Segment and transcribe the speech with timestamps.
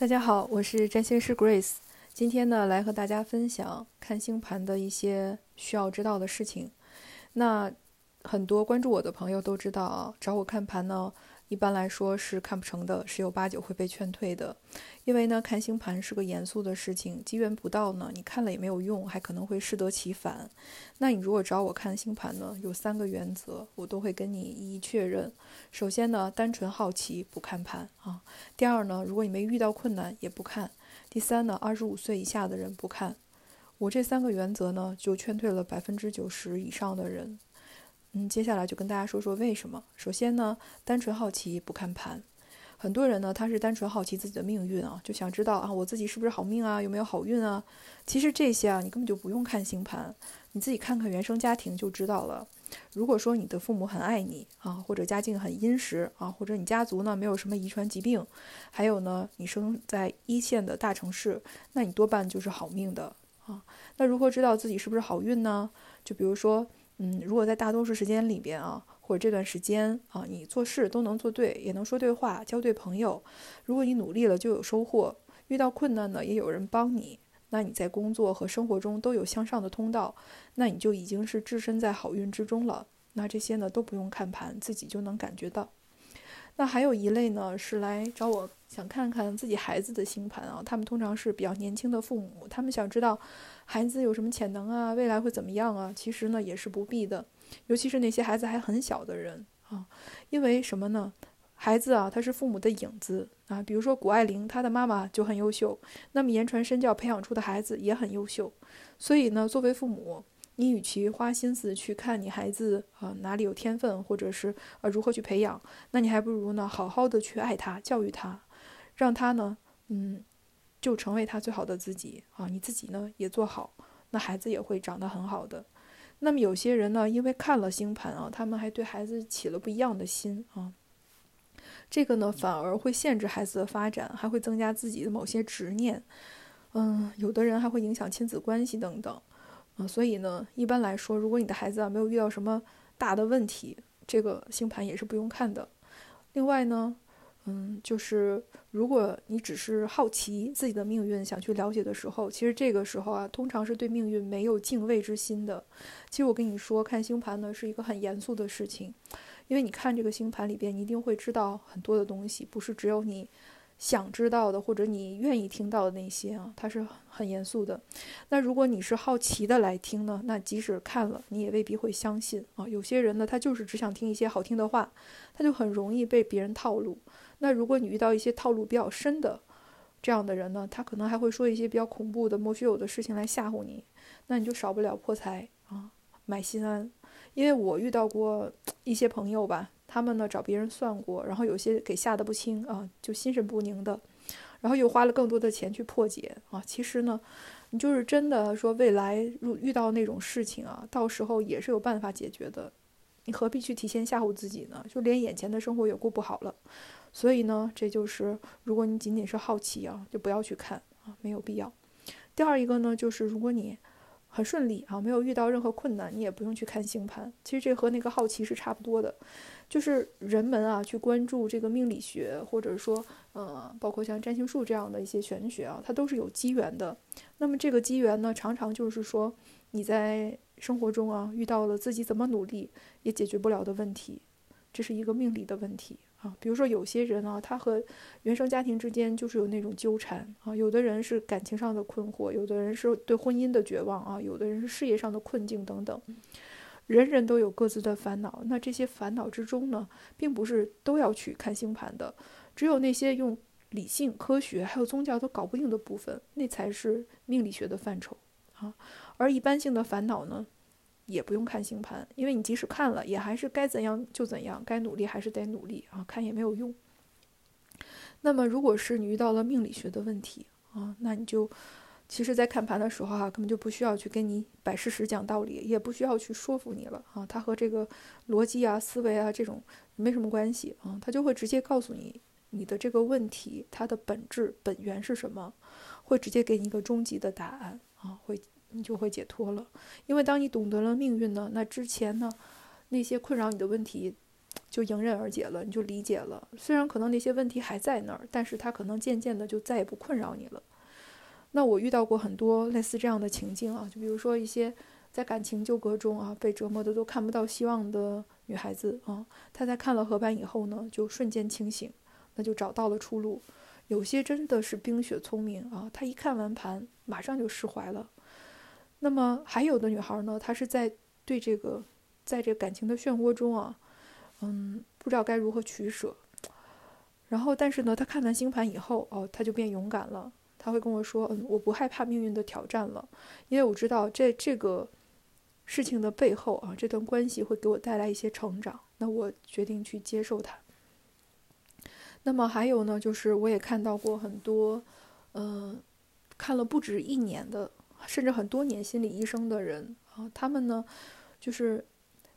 [0.00, 1.74] 大家好，我是占星师 Grace，
[2.14, 6.70] 今天呢来和大家分享看星盘的一些需要知道的事情。
[7.34, 7.70] 那
[8.24, 11.12] 很多关注我的朋友都知道，找我看盘呢。
[11.50, 14.56] 一般来说是看不成的，十有八九会被劝退的，
[15.02, 20.48] 因为呢，看星盘是个严肃的事情，机缘不到呢，你看了也没有用，还可能会适得其反。
[20.98, 25.32] 那你如果找我看星盘呢，有三个原则，我都会跟你一一确认。
[25.72, 28.22] 首先呢，单纯好奇不看盘啊。
[28.56, 30.70] 第二呢，如果你没遇到困难也不看。
[31.08, 33.16] 第三呢，二十五岁以下的人不看。
[33.78, 37.40] 我这三个原则呢，就劝退了百分之九十以上的人。
[38.12, 39.84] 嗯，接下来就跟大家说说为什么。
[39.94, 42.20] 首先呢，单纯好奇不看盘，
[42.76, 47.62] 很多人呢他是单纯好奇自己的命运啊，就想知道啊我自己是不是好命啊，有没有好运啊。
[48.04, 50.12] 其实这些啊你根本就不用看星盘，
[50.52, 52.44] 你自己看看原生家庭就知道了。
[52.92, 58.26] 如果说你的父母很爱你啊，或者家境很殷实啊，或者你家族呢没有什么遗传疾病，
[58.72, 61.40] 还有呢你生在一线的大城市，
[61.74, 63.14] 那你多半就是好命的
[63.46, 63.62] 啊。
[63.98, 65.70] 那如何知道自己是不是好运呢？
[66.04, 66.66] 就比如说。
[67.02, 73.24] 嗯，如果在大多数时间里边啊，或者这段时间啊，你做事都能做对，也能说对话，交对朋友，
[73.64, 75.16] 如果你努力了就有收获，
[75.48, 80.14] 遇到困难呢也有人帮你，那你在工作和生活中都有向上的通道，
[80.56, 82.86] 那你就已经是置身在好运之中了。
[83.14, 85.72] 那这些呢都不用看盘，自己就能感觉到。
[86.56, 90.62] 那还有一类呢，是来找我想看看自己孩子的星盘啊。
[90.64, 93.18] 他们通常是比较年轻的父母，他们想知道
[93.64, 95.92] 孩子有什么潜能啊，未来会怎么样啊？
[95.94, 97.24] 其实呢，也是不必的，
[97.66, 99.86] 尤其是那些孩子还很小的人啊。
[100.28, 101.12] 因为什么呢？
[101.54, 103.62] 孩子啊，他是父母的影子啊。
[103.62, 105.78] 比如说谷爱凌，她的妈妈就很优秀，
[106.12, 108.52] 那么言传身教培养出的孩子也很优秀。
[108.98, 110.24] 所以呢，作为父母。
[110.60, 115.58] 你与其花心思去看你孩子啊哪里有天分，或者是呃如何去培养，
[115.92, 118.38] 那你还不如呢好好的去爱他，教育他，
[118.94, 119.56] 让他呢
[119.88, 120.22] 嗯
[120.78, 123.74] 就成为他最好的自己啊，你自己呢也做好，
[124.10, 125.64] 那孩子也会长得很好的。
[126.18, 130.74] 那么有些人呢，因为看了星盘啊，他们还对孩子起了不一样的心啊，
[131.88, 136.02] 这个呢反而会限制孩子的发展，还会增加自己的某些执念，
[136.74, 139.22] 嗯，有的人还会影响亲子关系等等。
[139.88, 142.62] 所以呢，一般来说，如果你的孩子啊没有遇到什么
[142.98, 143.76] 大的问题，
[144.06, 145.68] 这个星盘也是不用看的。
[146.34, 146.94] 另外呢，
[147.46, 155.64] 嗯，就是如果你只是好奇自己的命运，想去了解的时候，其实这个时候啊，通常是对命运没有敬畏之心的。
[156.08, 158.94] 其实我跟你说，看星盘呢是一个很严肃的事情，
[159.48, 163.28] 因为你看这个星盘里边，你一定会知道很多的东西，不是只有你。
[163.80, 167.80] 想知道的或者你愿意听到的那些啊，它是很严肃的。
[168.28, 172.68] 那如果你是好奇的来听呢，那即使看了你也未必会相信啊。
[172.68, 174.92] 有些人呢，他就是只想听一些好听的话，
[175.32, 176.98] 他就很容易被别人套路。
[177.38, 179.40] 那如果你遇到一些套路比较深的
[180.02, 183.82] 这样的人呢，他可能还会说一些比较恐怖的莫须有的事情来吓唬你，
[184.26, 185.90] 那你就少不了破财啊，
[186.26, 186.92] 买心安。
[187.32, 188.52] 因为我遇到过
[188.84, 189.70] 一些朋友吧。
[189.86, 194.00] 他们呢找别人算过，然后有些给吓得不轻啊，就心神不宁的，
[194.60, 196.62] 然后又花了更多的钱去破解啊。
[196.64, 197.20] 其实呢，
[197.70, 202.72] 你就是真的说未来如遇到那种事情啊，到时候也是有办法解决的。
[203.24, 204.84] 你何必去提前吓唬自己呢？
[204.88, 206.54] 就连眼前的生活也过不好了。
[207.12, 211.72] 所以呢，这就是如果你仅仅是好奇啊，就不要去看啊，没有必要。
[212.36, 213.76] 第二一个呢，就是如果你
[214.30, 217.30] 很顺利啊，没有遇到任何困难，你也不用去看星盘。
[217.44, 219.14] 其实这和那个好奇是差不多的。
[219.68, 226.96] 就是人们啊，去关注这个命理学，或者说，呃，包括像占星术这样的一些玄学啊，它都是有机缘的。
[227.38, 229.32] 那么这个机缘呢，常常就是说
[229.72, 232.70] 你在生活中啊遇到了自己怎么努力
[233.02, 234.20] 也解决不了的问题，
[234.72, 236.34] 这是一个命理的问题啊。
[236.40, 237.82] 比如说有些人啊，他和
[238.22, 246.00] 原生家庭之间就是有那种纠缠啊，有的人是感情上的困惑，有的人是对婚姻的绝望啊，有的人是事业上的困境等等。
[246.86, 252.12] 人人都有各自的烦恼，那这些烦恼之中呢，并不是都要去看星盘的，
[252.56, 253.38] 只有那些用
[253.70, 258.16] 理性、科学还有宗教都搞不定的部分，那才是命理学的范畴
[258.54, 258.74] 啊。
[259.18, 260.44] 而一般性的烦恼呢，
[261.10, 266.74] 也不用看星盘，因为你即使看了，也还是该怎样就怎样，该努力还是得努力啊，看也没有用。
[268.20, 271.50] 那么，如果是你遇到了命理学的问题啊，那你就。
[272.12, 277.24] 其实，在看盘的时候啊，根本就不需要去跟你摆事实、讲道理，也不需要去说服你了啊。
[277.24, 277.88] 它和这个
[278.26, 279.62] 逻辑啊、思维啊这种
[279.94, 282.20] 没什么关系啊，它就会直接告诉你
[282.50, 285.54] 你的这个问题它的本质本源是什么，
[286.02, 288.36] 会直接给你一个终极的答案啊，会
[288.72, 289.66] 你就会解脱了。
[290.06, 292.30] 因为当你懂得了命运呢，那之前呢
[292.88, 294.14] 那些困扰你的问题
[294.68, 296.48] 就迎刃而解了，你就理解了。
[296.56, 300.62] 虽然可能那些问题还在那儿，但是它可能渐渐的就再也不困扰你了。
[301.52, 304.72] 那我遇到过很多类似这样的情境啊，就比如说一些
[305.10, 311.92] 在感情纠葛中啊被折磨的都看不到希望的女孩子啊，她在看了合盘以后呢，就瞬间清醒，
[312.36, 313.42] 那就找到了出路。
[313.88, 318.08] 有些真的是冰雪聪明啊，她一看完盘马上就释怀了。
[319.00, 320.90] 那么还有的女孩呢，她是在
[321.24, 321.84] 对这个
[322.24, 323.78] 在这感情的漩涡中啊。
[324.42, 326.16] 嗯，不知道该如何取舍。
[327.28, 330.32] 然后，但是呢，她看完星盘以后，哦，她就变勇敢了。
[330.58, 333.08] 她会跟我说：“嗯，我不害怕命运的挑战了，
[333.48, 334.88] 因为我知道这这个
[335.64, 338.80] 事情的背后啊，这段关系会给我带来一些成长。
[338.98, 340.58] 那我决定去接受它。
[342.22, 344.82] 那么还有呢，就是我也看到过很多，
[345.32, 345.80] 嗯，
[346.36, 347.70] 看了不止一年的，
[348.06, 350.84] 甚至很多年心理医生的人啊，他们呢，
[351.38, 351.84] 就是。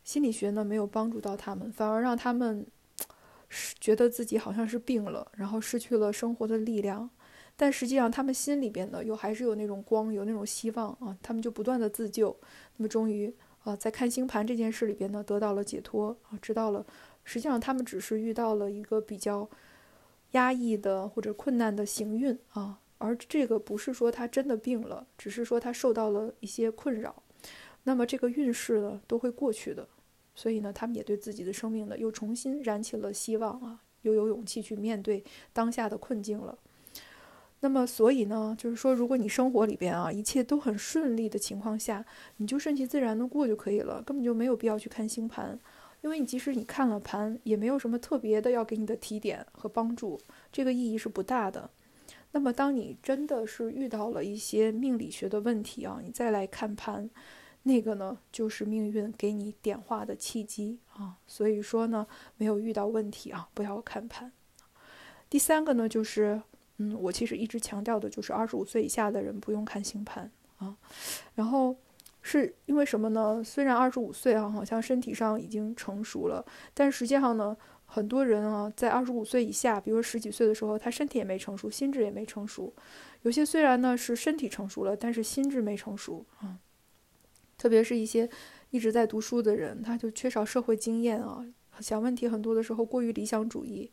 [0.05, 2.67] 心理学呢没有帮助到他们，反而让他们
[3.79, 7.09] 觉得自己好像是病了，然后失去了生活的力量。
[7.55, 11.17] 但实际上，他们心里边呢又还是有那种光，有那种希望啊。
[11.21, 12.37] 他们就不断的自救，
[12.75, 13.33] 那么终于
[13.63, 16.85] 啊，在看星盘这件事里边呢得到了解脱啊，知道了
[17.23, 19.49] 实际上他们只是遇到了一个比较
[20.31, 27.21] 压抑的或者困难的行运啊，而这个不是说他真的病了，只是说他受到了一些困扰。
[27.83, 29.87] 那么这个运势呢都会过去的。
[30.33, 36.57] 所以呢，他们也对自己的生命呢又重新燃起了希望啊，又有勇气去面对当下的困境了。
[37.59, 42.05] 那么，所以呢，就是说，如果你生活里边啊一切都很顺利的情况下，
[42.37, 45.59] 你就顺其自然的过就可以了，根本就没有必要去看星盘，
[46.01, 50.19] 因为你即使你看了盘，也没有什么特别的要给你的提点和帮助，
[50.51, 51.69] 这个意义是不大的。
[52.33, 57.09] 那么，当你真的是遇到了一些命理学的问题啊，你再来看盘。
[57.65, 64.29] 那个呢，就是命运给你点化的契机啊，所以说呢，没有遇到问题啊，不要看盘。
[65.29, 66.41] 第三个呢，就是，
[66.79, 70.75] 嗯，我其实一直强调的就是二十五岁以下的人不用看星盘啊。
[71.35, 71.73] 然后
[72.21, 73.41] 是因为什么呢？
[73.41, 77.55] 虽然二十五岁啊，好像身体上已经成熟了，但实际上呢，
[77.93, 82.73] 很多人啊，在二十五岁以下，比如说十几岁的时候，他身体也没成熟，心智也没成熟。
[83.21, 86.57] 有些虽然呢是身体成熟了，但是心智没成熟啊。
[87.55, 88.27] 特别是一些
[88.71, 91.45] 一直在读书的人，他就缺少社会经验啊，
[91.81, 93.91] 想问题很多的时候过于理想主义；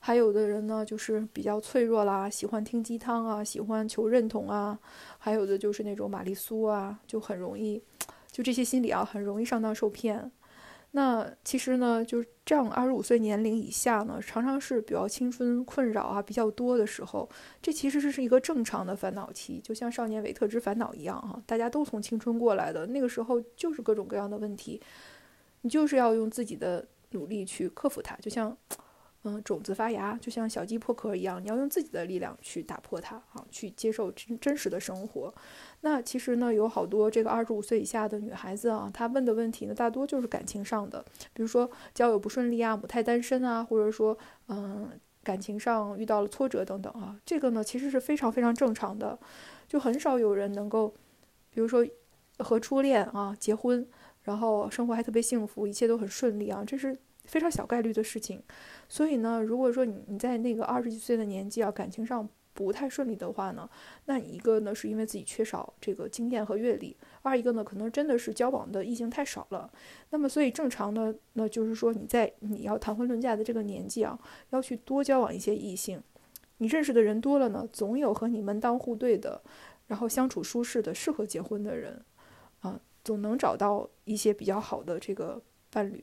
[0.00, 4.76] 还有的人呢，就是比较脆弱啦，喜欢听鸡汤啊，喜欢求认同啊；
[5.18, 7.80] 还有的就是那种玛丽苏啊，就很容易，
[8.32, 10.32] 就这些心理啊，很容易上当受骗。
[10.96, 17.28] 那其实呢，就是这样，二十五岁年龄以下呢，常常是比较青春困扰啊比较多的时候。
[17.60, 24.80] 这其实是是一个正常的烦恼期，就像少年维特之烦恼一样啊，大家都从青春过来的，那个时候就是各种各样的问题，
[25.60, 28.56] 你就是要用自己的努力去克服它，就像。
[29.28, 35.34] 嗯，种子发芽就像小鸡破壳一样，你要用自己的力量去打破它啊，去接受真真实的生活。
[35.80, 44.88] 那其实呢，有好多这个二十五岁以下的女孩子啊，她问的问题呢，大多就是感情上的，比如说交友不顺利啊，母胎单身啊，或者说嗯，
[45.24, 47.16] 感情上遇到了挫折等等啊。
[47.26, 49.18] 这个呢，其实是非常非常正常的，
[49.66, 50.94] 就很少有人能够，
[51.50, 51.84] 比如说
[52.38, 53.84] 和初恋啊结婚，
[54.22, 56.96] 然后生活还特别幸福，一切都很顺利啊，这是。
[57.26, 58.42] 非常小概率的事情，
[58.88, 63.68] 所以呢，如果说你你在那个二十几岁的年纪啊，感情上不太顺利的话呢，
[64.06, 69.70] 那你一个呢是因为自己缺少这个经验和阅历，二一个呢可能真的是交往的异性太少了。
[70.10, 74.18] 那么所以正常的那就是说你在你要谈婚论嫁的这个年纪啊，
[74.50, 76.02] 要去多交往一些异性，
[76.58, 79.42] 你认识的人多了呢，总有和你门当户对的，
[79.88, 82.02] 然后相处舒适的、适合结婚的人，
[82.60, 86.02] 啊，总能找到一些比较好的这个伴侣。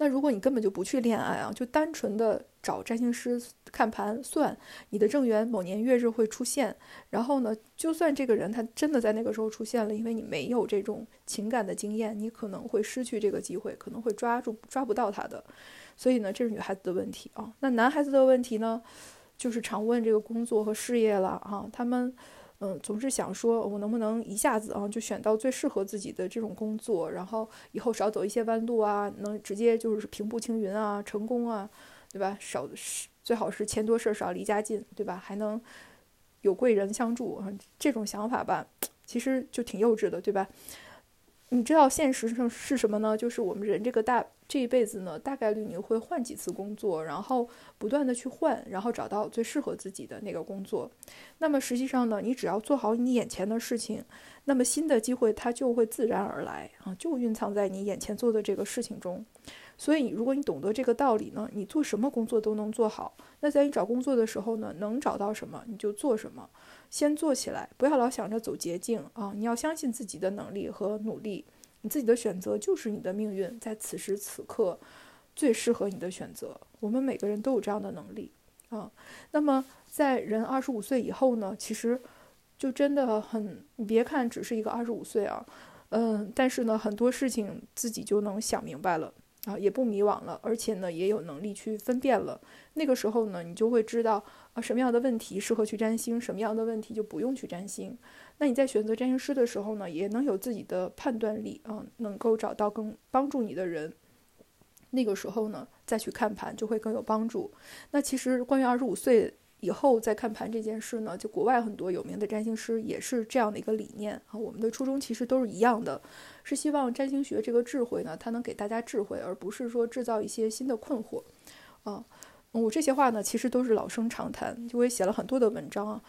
[0.00, 3.38] 那如果你根本就不去恋爱啊，就单纯的找占星师
[3.70, 4.56] 看盘算
[4.88, 6.74] 你的正缘某年月日会出现，
[7.10, 15.44] 然后呢，就算这个人他真的在那个时候出现了，因为你没有这种情感的经验，你可能会失去这个机会，可能会抓住抓不到他的。
[15.98, 17.52] 所以呢，这是女孩子的问题啊。
[17.60, 18.80] 那男孩子的问题呢，
[19.36, 22.16] 就是常问这个工作和事业了啊，他们。
[22.60, 31.68] 嗯，总是想说，我能不能一下子啊就选到最适合自己的这种工作，然后以后少走一些弯路啊，能直接就是平步青云啊，成功啊，
[32.12, 32.36] 对吧？
[32.38, 32.68] 少
[33.24, 35.16] 最好是钱多事少，离家近，对吧？
[35.16, 35.58] 还能
[36.42, 37.42] 有贵人相助，
[37.78, 38.66] 这种想法吧，
[39.06, 40.46] 其实就挺幼稚的，对吧？
[41.52, 43.16] 你知道现实上是什么呢？
[43.16, 50.88] 就是我们人这个大这一辈子呢，大概率你会换几次工作，然后不断的去换，然后找到最适合自己的那个工作。
[51.38, 54.04] 那么实际上呢，你只要做好你眼前的事情，
[54.44, 59.24] 那么新的机会它就会自然而来啊，就蕴藏在你眼前做的这个事情中。
[59.80, 63.16] 所以，如果你懂得这个道理呢，你做什么工作都能做好。
[63.40, 66.50] 那在你找工作的时候呢，能找到什么你就做什么，
[66.90, 69.32] 先做起来，不要老想着走捷径啊！
[69.34, 71.46] 你要相信自己的能力和努力，
[71.80, 74.78] 你自己的选择就是你的命运，在此时此刻
[75.34, 76.60] 最适合你的选择。
[76.80, 78.30] 我们每个人都有这样的能力
[78.68, 78.92] 啊。
[79.30, 81.98] 那么，在人二十五岁以后呢，其实
[82.58, 85.42] 就真的很，你别看只是一个二十五岁啊，
[85.88, 89.14] 嗯，但是呢，很多事情自己就能想明白了。
[89.46, 92.40] 啊，也不迷惘了，而且呢，也有能力去分辨了。
[92.74, 97.96] 那个时候呢，你就会知道啊，什么样的问题适合去占星，什么样的问题就不用去占星。
[98.38, 103.92] 那你在选择占星师的时候呢，也能有自己的判断力啊，能够找到更帮助你的人。
[104.90, 107.50] 那个时候呢，再去看盘就会更有帮助。
[107.92, 109.34] 那其实关于二十五岁。
[109.60, 114.38] 以后再看盘这件事呢，就国外很多有名的占星师也是这样的一个理念啊。
[114.38, 116.00] 我们的初衷其实都是一样的，
[116.42, 121.22] 是希望占星学这个智慧呢，它能给大家智慧，而不是说制造一些新的困惑。
[121.84, 122.04] 啊，
[122.52, 126.02] 我这些话呢，其实都是老生常谈，就我也写了很多的文章啊。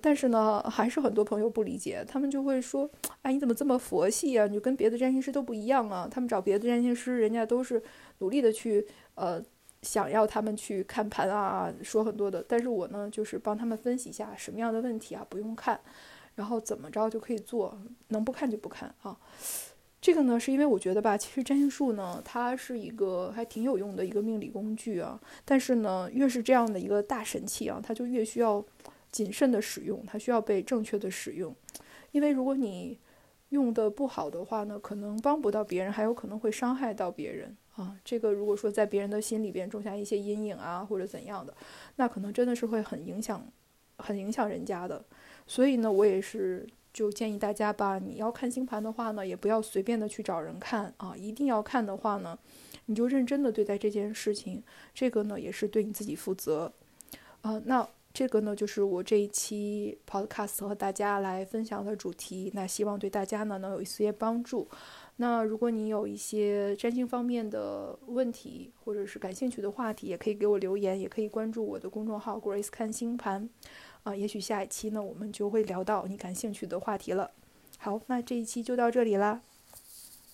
[0.00, 2.88] 但是呢，还是很多朋友不理解，他们就会说
[3.22, 4.46] ：“哎，你怎么这么佛系啊？
[4.46, 6.08] 你就跟别的占星师都不一样啊？
[6.10, 7.82] 他们找别的占星师，人家都是
[8.18, 8.86] 努力的去
[9.16, 9.42] 呃。”
[9.84, 15.78] 想要他们去看盘啊，说很多的，但是我呢，就是帮他们分析一下什么样的问题啊不用看，
[16.34, 19.16] 然后怎么着就可以做，能不看就不看啊。
[20.00, 25.20] 这个呢，是因为我觉得吧，其实占星术呢，它是一个还挺有用的一个命理工具啊。
[25.44, 28.64] 但是呢，越是这样的一个大神器啊，它就越需要
[29.10, 31.54] 谨慎的使用，它需要被正确的使用，
[32.12, 32.98] 因为如果你
[33.54, 37.56] 用的不好的话呢，可能帮不到别人，还有可能会伤害到别人。
[37.76, 41.54] 啊，这个如果说在别人的心里边种下一些阴影啊，或者怎样的，
[41.96, 43.44] 那可能真的是会很影响，
[43.96, 45.02] 很影响人家的。
[45.46, 52.38] 所以呢，我也是就建议大家吧，你要看星盘的话呢，也不要随便的去找人看啊，一定要看的话呢，
[52.86, 56.72] 你就认真的对待这件事情，这个呢也是对你自己负责。
[57.40, 64.68] 啊，那这个呢就是我这一期 podcast 和大家来分享的主题，那希望对大家呢能有一些帮助。
[65.16, 73.50] 那如果你有一些占星方面的问题，或者是感兴趣的话题，也可以给我留言，也可以关注我的公众号 Grace 看星盘，
[74.04, 77.32] 啊，也许下一期呢，我们就会聊到你感兴趣的话题了。
[77.78, 79.42] 好，那这一期就到这里啦。